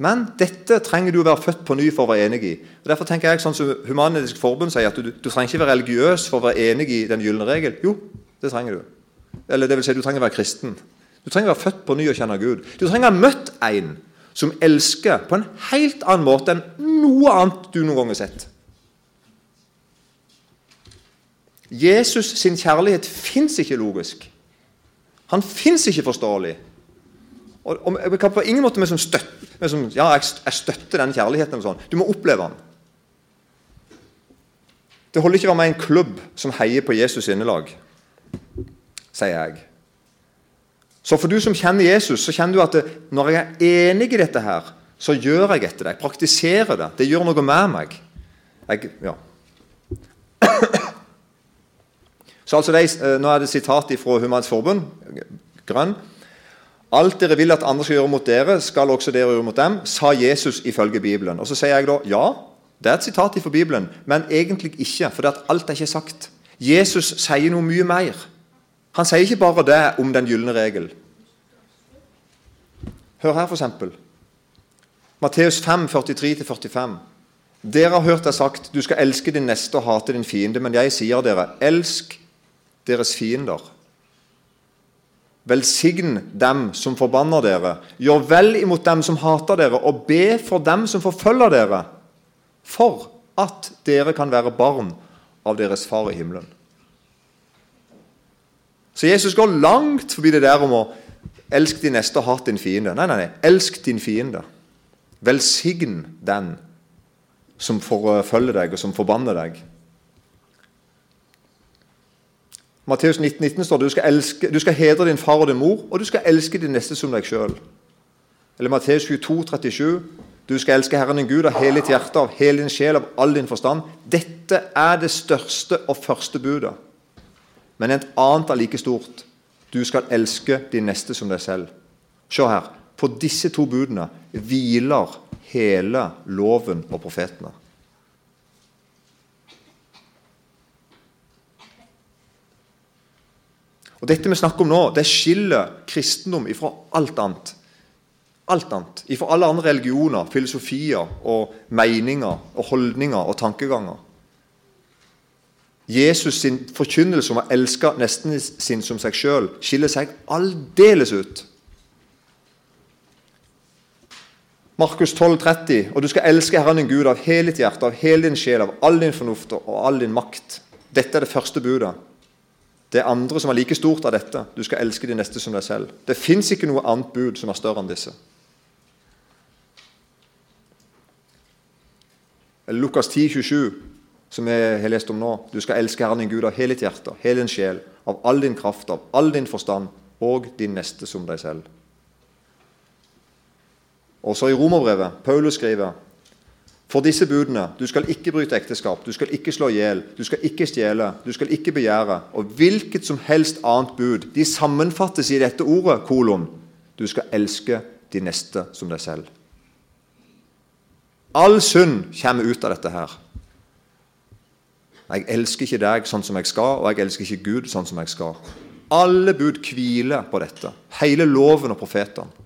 [0.00, 2.54] Men dette trenger du å være født på ny for å være enig i.
[2.82, 5.74] Og Derfor tenker jeg sånn som Human-Etisk Forbund sier, at du, du trenger ikke være
[5.74, 7.76] religiøs for å være enig i den gylne regel.
[7.84, 7.94] Jo,
[8.40, 9.42] det trenger du.
[9.48, 10.76] Eller det vil si, du trenger å være kristen.
[11.24, 12.64] Du trenger å være født på ny og kjenne Gud.
[12.80, 13.96] Du trenger å ha møtt en
[14.36, 16.62] som elsker på en helt annen måte enn
[17.02, 18.46] noe annet du noen gang har sett.
[21.70, 24.24] Jesus sin kjærlighet fins ikke logisk.
[25.30, 26.56] Han fins ikke forståelig.
[27.64, 31.04] Og, og Jeg kan på ingen måte med som støtte, med som, ja, jeg, støtter
[31.04, 31.62] den kjærligheten.
[31.62, 31.78] sånn.
[31.92, 32.58] Du må oppleve den.
[35.14, 37.70] Det holder ikke å være med i en klubb som heier på Jesus innelag,
[39.12, 39.69] sier jeg.
[41.02, 42.84] Så for du som kjenner Jesus, så kjenner du at det,
[43.14, 45.94] når jeg er enig i dette her, så gjør jeg etter det.
[45.94, 46.90] Jeg praktiserer det.
[46.98, 47.96] Det gjør noe med meg.
[48.68, 49.14] Jeg, ja.
[52.50, 54.82] Så altså de, eh, Nå er det sitat fra Humans Forbund,
[55.66, 55.94] grønn.
[56.92, 59.76] Alt dere vil at andre skal gjøre mot dere, skal også dere gjøre mot dem,
[59.86, 61.38] sa Jesus ifølge Bibelen.
[61.38, 62.24] Og Så sier jeg da ja,
[62.82, 66.30] det er et sitat fra Bibelen, men egentlig ikke, for alt er ikke sagt.
[66.58, 68.18] Jesus sier noe mye mer.
[68.98, 70.90] Han sier ikke bare det om den gylne regel.
[73.22, 73.62] Hør her, f.eks.
[75.20, 76.96] Matteus 5, 43-45.
[77.60, 80.74] Dere har hørt det sagt, du skal elske din neste og hate din fiende, men
[80.74, 82.16] jeg sier dere, elsk
[82.88, 83.60] deres fiender.
[85.44, 87.74] Velsign dem som forbanner dere.
[88.00, 91.82] Gjør vel imot dem som hater dere, og be for dem som forfølger dere,
[92.64, 94.94] for at dere kan være barn
[95.44, 96.48] av deres far i himmelen.
[99.00, 100.80] Så Jesus går langt forbi det der om å
[101.48, 102.92] elske din neste og hat din fiende.
[102.92, 103.28] Nei, nei, nei.
[103.48, 104.42] Elsk din fiende.
[105.24, 106.50] Velsign den
[107.56, 109.56] som forfølger deg, og som forbanner deg.
[112.92, 115.56] Matteus 19, 19 står det du skal, elske, du skal hedre din far og din
[115.56, 117.56] mor, og du skal elske din neste som deg sjøl.
[118.60, 119.88] Eller Matteus 22, 37.
[120.48, 123.08] Du skal elske Herren din Gud av hele ditt hjerte, av hele din sjel, av
[123.16, 123.88] all din forstand.
[124.04, 126.76] Dette er det største og første budet.
[127.80, 129.24] Men et annet er like stort.
[129.72, 131.70] Du skal elske din neste som deg selv.
[132.28, 132.68] Se her.
[133.00, 134.04] På disse to budene
[134.36, 135.14] hviler
[135.50, 137.54] hele loven og profetene.
[144.00, 147.54] Og Dette vi snakker om nå, det skiller kristendom ifra alt annet.
[148.50, 149.02] Alt annet.
[149.12, 153.98] Ifra alle andre religioner, filosofier og meninger og holdninger og tankeganger.
[155.90, 161.44] Jesus sin forkynnelse om å elske nesten sin som seg sjøl skiller seg aldeles ut.
[164.80, 167.96] Markus 12, 30, og du skal elske Herren din Gud av hele ditt hjerte, av
[168.00, 170.60] hele din sjel, av all din fornuft og all din makt.
[170.94, 171.92] Dette er det første budet.
[172.90, 174.46] Det er andre som er like stort av dette.
[174.56, 175.92] Du skal elske de neste som deg selv.
[176.08, 178.14] Det fins ikke noe annet bud som er større enn disse.
[182.70, 183.89] Lukas 10, 27,
[184.30, 185.32] som vi har lest om nå.
[185.52, 188.40] Du skal elske Herren din Gud av hele ditt hjerte, hele din sjel, av all
[188.40, 189.90] din kraft, av all din forstand,
[190.20, 191.66] og din neste som deg selv.
[194.20, 195.96] Også i Romerbrevet, Paulus skriver
[196.90, 200.24] for disse budene du skal ikke bryte ekteskap, du skal ikke slå i hjel, du
[200.26, 205.30] skal ikke stjele, du skal ikke begjære, og hvilket som helst annet bud, de sammenfattes
[205.30, 206.48] i dette ordet, kolon.
[206.98, 207.78] Du skal elske
[208.12, 209.30] de neste som deg selv.
[211.38, 213.14] All synd kommer ut av dette her.
[215.10, 217.98] Jeg elsker ikke deg sånn som jeg skal, og jeg elsker ikke Gud sånn som
[217.98, 218.36] jeg skal.
[218.94, 220.70] Alle bud hviler på dette.
[221.00, 222.40] Hele loven og profetene.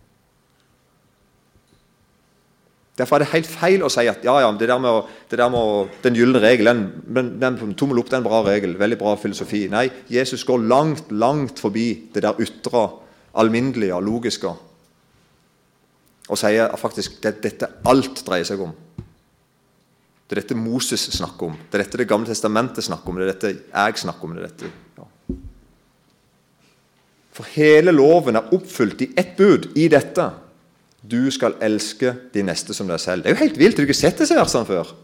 [2.94, 5.48] Derfor er det helt feil å si at ja, ja, det der med, det der
[5.50, 8.76] med den gylne regel, den, den, tommel opp, det er en bra regel.
[8.78, 9.64] Veldig bra filosofi.
[9.72, 12.84] Nei, Jesus går langt, langt forbi det der ytre,
[13.42, 14.52] alminnelige og logiske.
[16.30, 18.70] Og sier faktisk at dette alt dreier seg om.
[20.24, 21.56] Det er dette Moses snakker om.
[21.70, 23.18] Det er dette Det gamle testamentet snakker om.
[23.20, 24.34] Det er dette jeg snakker om.
[24.34, 25.36] Det er dette, ja.
[27.34, 30.30] For hele loven er oppfylt i ett bud, i dette.
[31.02, 33.24] Du skal elske de neste som deg selv.
[33.24, 33.76] Det er jo helt vilt.
[33.76, 34.94] Har du ikke sett disse versene før?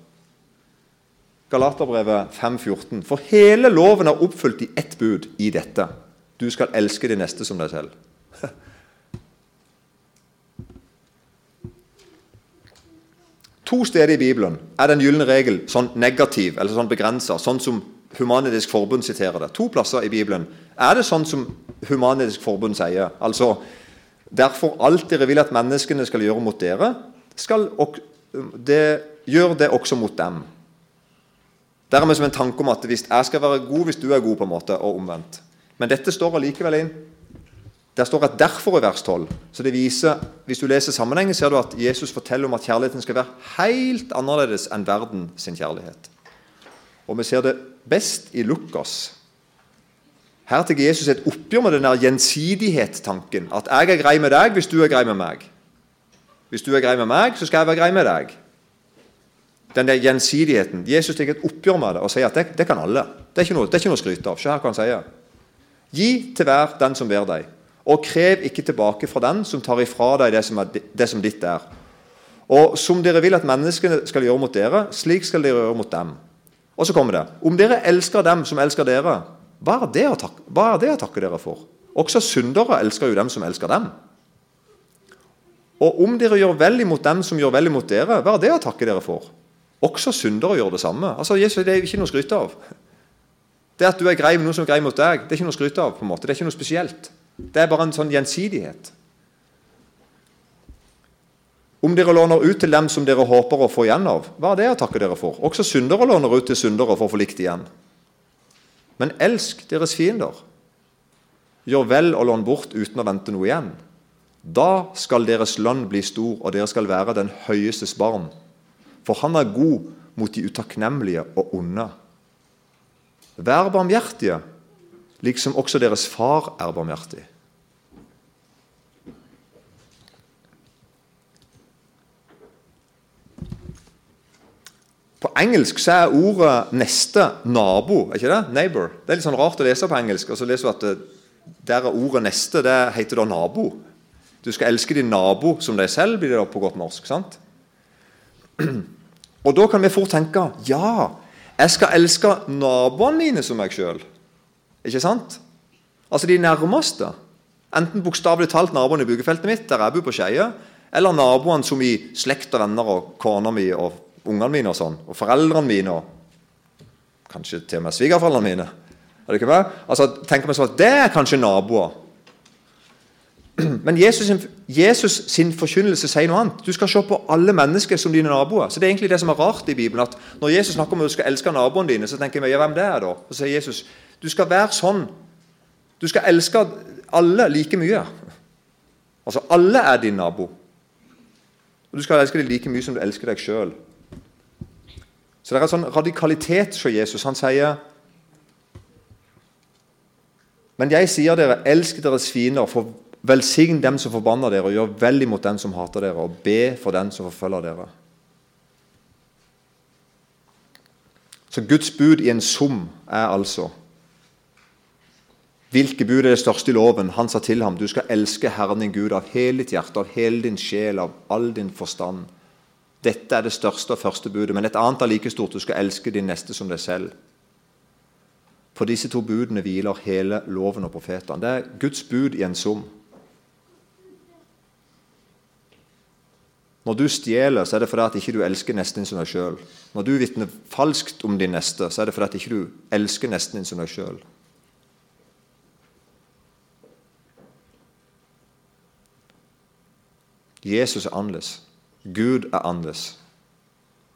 [1.51, 3.03] Galaterbrevet 5,14.
[3.05, 5.89] For hele loven er oppfylt i ett bud i dette.
[6.41, 7.91] Du skal elske de neste som deg selv.
[13.71, 17.83] To steder i Bibelen er den gylne regel sånn negativ eller sånn begrensa, sånn som
[18.19, 19.53] Humanitisk Forbund siterer det.
[19.55, 21.45] To plasser i Bibelen er det sånn som
[21.87, 23.13] Humanitisk Forbund sier.
[23.23, 23.55] Altså
[24.31, 26.93] Derfor alt dere vil at menneskene skal gjøre mot dere,
[27.35, 27.67] skal
[28.55, 28.83] det,
[29.27, 30.45] gjør det også mot dem.
[31.91, 34.37] Dermed som en tanke om at hvis jeg skal være god hvis du er god,
[34.39, 35.41] på en måte, og omvendt.
[35.83, 36.93] Men dette står allikevel inn.
[38.01, 39.29] Der står et 'derfor' i vers 12.
[39.53, 40.15] Så det viser,
[40.47, 43.27] Hvis du leser sammenhengen, ser du at Jesus forteller om at kjærligheten skal være
[43.59, 46.09] helt annerledes enn verden sin kjærlighet.
[47.09, 47.57] Og vi ser det
[47.91, 49.13] best i Lukas
[50.45, 53.49] Her tar Jesus et oppgjør med den der gjensidighet-tanken.
[53.53, 55.51] At jeg er grei med deg hvis du er grei med meg.
[56.49, 58.37] Hvis du er grei med meg, så skal jeg være grei med deg.
[59.77, 60.85] Den der gjensidigheten.
[60.89, 63.05] Jesus tar et oppgjør med det og sier at det, det kan alle.
[63.35, 64.39] Det er ikke noe, det er ikke noe å skryte av.
[64.39, 65.03] Se her hva han sier.
[65.93, 69.81] Gi til hver den som ber deg, og krev ikke tilbake fra den som tar
[69.83, 71.65] ifra deg det som, er, det som ditt er.
[72.51, 75.91] Og som dere vil at menneskene skal gjøre mot dere, slik skal dere gjøre mot
[75.93, 76.13] dem.
[76.77, 77.25] Og så kommer det.
[77.47, 79.21] Om dere elsker dem som elsker dere,
[79.61, 80.45] hva er det å takke,
[80.81, 81.67] det å takke dere for?
[82.01, 83.91] Også syndere elsker jo dem som elsker dem.
[85.81, 88.53] Og om dere gjør vel imot dem som gjør vel imot dere, hva er det
[88.55, 89.31] å takke dere for?
[89.85, 91.15] Også syndere gjør det samme.
[91.17, 92.57] Altså, Jesus, Det er ikke noe å skryte av.
[93.81, 95.49] Det at du er grei med noen som er grei mot deg, det er ikke
[95.49, 95.95] noe å skryte av.
[95.97, 96.27] på en måte.
[96.27, 97.11] Det er ikke noe spesielt.
[97.51, 98.93] Det er bare en sånn gjensidighet.
[101.81, 104.61] Om dere låner ut til dem som dere håper å få igjen av, hva er
[104.61, 105.39] det å takke dere for?
[105.41, 107.65] Også syndere låner ut til syndere for å få likt igjen.
[109.01, 110.37] Men elsk deres fiender.
[111.65, 113.71] Gjør vel og lån bort uten å vente noe igjen.
[114.45, 118.29] Da skal deres lønn bli stor, og dere skal være den høyestes barn.
[119.05, 119.89] For han er god
[120.21, 121.89] mot de utakknemlige og onde.
[123.41, 124.41] Vær barmhjertige,
[125.21, 127.25] liksom også deres far er barmhjertig.
[135.21, 138.09] På engelsk så er ordet 'neste' nabo.
[138.11, 138.45] er ikke det?
[138.53, 138.89] Neighbor.
[139.07, 140.31] Det er litt sånn rart å lese på engelsk.
[140.31, 140.99] og så leser du at
[141.67, 143.77] Der er ordet 'neste' det heter da 'nabo'.
[144.45, 147.07] Du skal elske din nabo som deg selv, blir det da på godt norsk.
[147.07, 147.39] sant?
[149.45, 151.11] Og da kan vi fort tenke ja,
[151.59, 154.01] jeg skal elske naboene mine som meg sjøl.
[154.87, 155.39] Ikke sant?
[156.11, 157.11] Altså de nærmeste.
[157.77, 160.49] Enten bokstavelig talt naboen i byggefeltet mitt, der jeg bor på Skeie,
[160.91, 164.97] eller naboene som i slekt og venner og kona mi og ungene mine og sånn,
[165.07, 168.67] og foreldrene mine og kanskje til og med svigerforeldrene mine.
[169.23, 169.77] Er det ikke med?
[169.87, 171.93] Altså, tenker vi sånn at Det er kanskje naboer.
[173.87, 176.63] Men Jesus sin, Jesus sin forkynnelse sier noe annet.
[176.67, 178.69] Du skal se på alle mennesker som dine naboer.
[178.69, 180.03] Så Det er egentlig det som er rart i Bibelen.
[180.03, 182.67] at Når Jesus snakker om at du skal elske naboene dine, så tenker jeg ja,
[182.67, 183.07] hvem det er da?
[183.07, 183.85] Og Så sier Jesus
[184.23, 185.07] du skal være sånn.
[186.01, 186.67] Du skal elske
[187.13, 188.03] alle like mye.
[189.27, 190.51] Altså alle er din nabo.
[191.93, 193.73] Og Du skal elske dem like mye som du elsker deg sjøl.
[195.43, 197.23] Så det er en sånn radikalitet hos Jesus.
[197.25, 197.79] Han sier
[200.81, 204.95] Men jeg sier dere, elsk deres fiender, for velsign dem som forbanner dere, og gjør
[205.01, 207.89] vel imot den som hater dere, og be for den som forfølger dere.
[211.51, 213.71] Så Guds bud i en sum er altså
[215.71, 217.13] Hvilke bud er det største i loven?
[217.15, 220.09] Han sa til ham, du skal elske Herren din Gud av hele ditt hjerte, av
[220.17, 222.25] hele din sjel, av all din forstand.
[223.05, 225.55] Dette er det største og første budet, men et annet er like stort.
[225.55, 227.13] Du skal elske din neste som deg selv.
[228.75, 231.39] På disse to budene hviler hele loven og profetene.
[231.39, 232.83] Det er Guds bud i en sum.
[236.85, 239.29] Når du stjeler, så er det fordi at ikke du elsker nesten din som deg
[239.29, 239.59] sjøl.
[239.93, 243.29] Når du vitner falskt om din neste, så er det fordi at ikke du elsker
[243.29, 244.21] nesten din som deg sjøl.
[250.65, 251.63] Jesus er annerledes.
[252.05, 253.19] Gud er annerledes.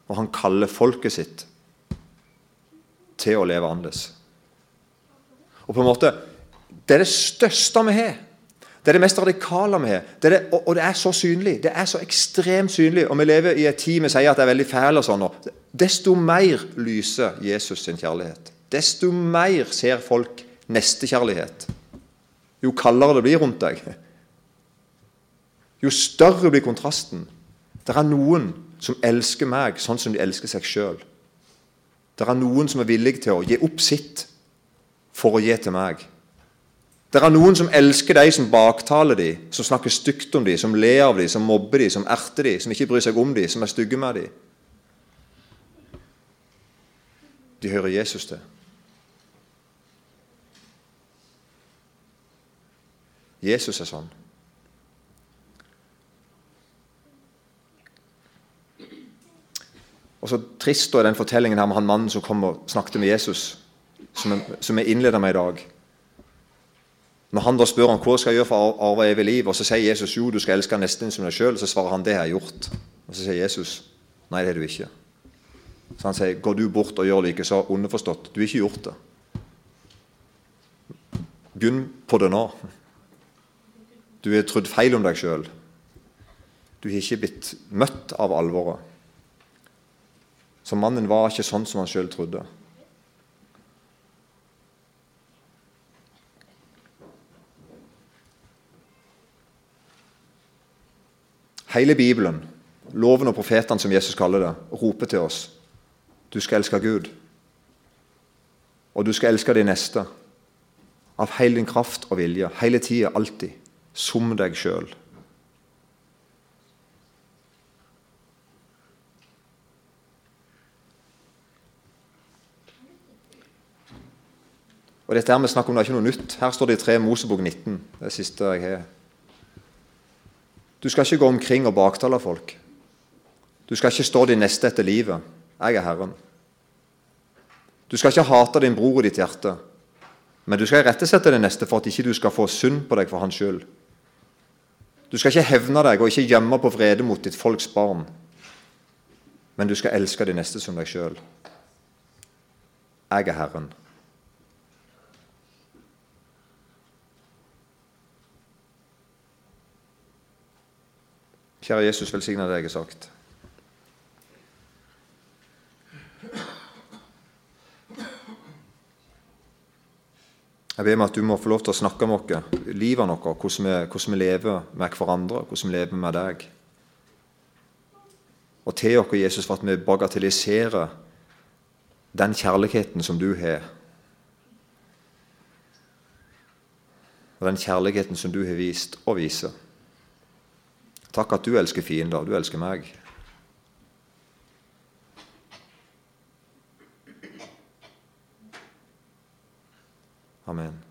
[0.07, 1.45] Og han kaller folket sitt
[3.17, 4.11] til å leve annerledes.
[5.65, 6.13] Og på en måte,
[6.85, 8.17] Det er det største vi har.
[8.85, 10.03] Det er det mest radikale vi har.
[10.51, 11.55] Og, og, det er så synlig.
[11.63, 13.07] Det er så ekstremt synlig.
[13.09, 15.25] Og vi lever i et tid vi sier at det er veldig fæl og sånn.
[15.73, 18.53] Desto mer lyser Jesus sin kjærlighet.
[18.71, 21.65] Desto mer ser folk nestekjærlighet.
[22.61, 23.81] Jo kaldere det blir rundt deg,
[25.83, 27.25] jo større blir kontrasten.
[27.85, 28.49] Det er noen
[28.81, 30.97] som elsker meg sånn som de elsker seg sjøl.
[32.15, 34.25] Det er noen som er villige til å gi opp sitt
[35.15, 36.01] for å gi til meg.
[37.15, 40.73] Det er noen som elsker de som baktaler de, som snakker stygt om de, som
[40.75, 43.45] ler av de, som mobber de, som erter de, som ikke bryr seg om de,
[43.47, 44.23] som er stygge med de.
[47.63, 48.41] De hører Jesus til.
[53.47, 54.11] Jesus er sånn.
[60.19, 63.13] Og så trist er den fortellingen her med han mannen som kom og snakket med
[63.13, 63.45] Jesus,
[64.19, 65.65] som jeg, innleda med i dag.
[67.33, 69.55] Når han da spør han, hva skal jeg gjøre for å arve evig liv, og
[69.57, 72.15] så sier Jesus jo, du skal elske nesten som deg sjøl, så svarer han det
[72.17, 72.69] har jeg gjort.
[73.07, 73.79] Og så sier Jesus
[74.29, 74.87] nei, det har du ikke.
[75.95, 78.87] Så han sier går du bort og gjør like, så underforstått du har ikke gjort
[78.89, 78.95] det.
[81.55, 82.47] Begynn på det nå.
[84.25, 85.45] Du har trodd feil om deg sjøl.
[86.81, 88.81] Du har ikke blitt møtt av alvoret.
[90.65, 92.41] Så mannen var ikke sånn som han sjøl trodde.
[101.75, 102.39] Hele Bibelen,
[102.93, 105.49] loven og profetene, som Jesus kaller det, roper til oss.
[106.31, 107.09] Du skal elske Gud.
[108.95, 110.05] Og du skal elske de neste.
[111.19, 112.47] Av hele din kraft og vilje.
[112.61, 113.59] Hele tida, alltid.
[113.91, 114.87] Som deg sjøl.
[125.05, 126.39] Og dette her vi snakker om, det er ikke noe nytt.
[126.39, 127.81] Her står det i 3 Mosebok 19.
[127.99, 128.85] Det siste jeg har.
[130.85, 132.51] Du skal ikke gå omkring og baktale folk.
[133.69, 135.23] Du skal ikke stå de neste etter livet.
[135.57, 136.11] Jeg er Herren.
[137.89, 139.55] Du skal ikke hate din bror i ditt hjerte,
[140.45, 143.09] men du skal irettesette det neste for at ikke du skal få synd på deg
[143.09, 143.63] for hans skyld.
[145.09, 148.03] Du skal ikke hevne deg og ikke gjemme på vrede mot ditt folks barn,
[149.57, 151.17] men du skal elske de neste som deg sjøl.
[153.09, 153.71] Jeg er Herren.
[161.65, 163.11] Kjære Jesus, velsigne det jeg har sagt.
[170.77, 173.25] Jeg ber meg at du må få lov til å snakke med oss, livet vårt,
[173.41, 176.45] hvordan hvordan vi lever med hverandre, hvordan vi lever med deg.
[178.65, 180.95] Og til oss, Jesus, for at vi bagatelliserer
[182.13, 183.65] den kjærligheten som du har.
[187.39, 189.64] Og den kjærligheten som du har vist og viser.
[191.15, 192.25] Takk at du elsker fiender.
[192.27, 192.89] Du elsker meg.
[200.45, 200.84] Amen.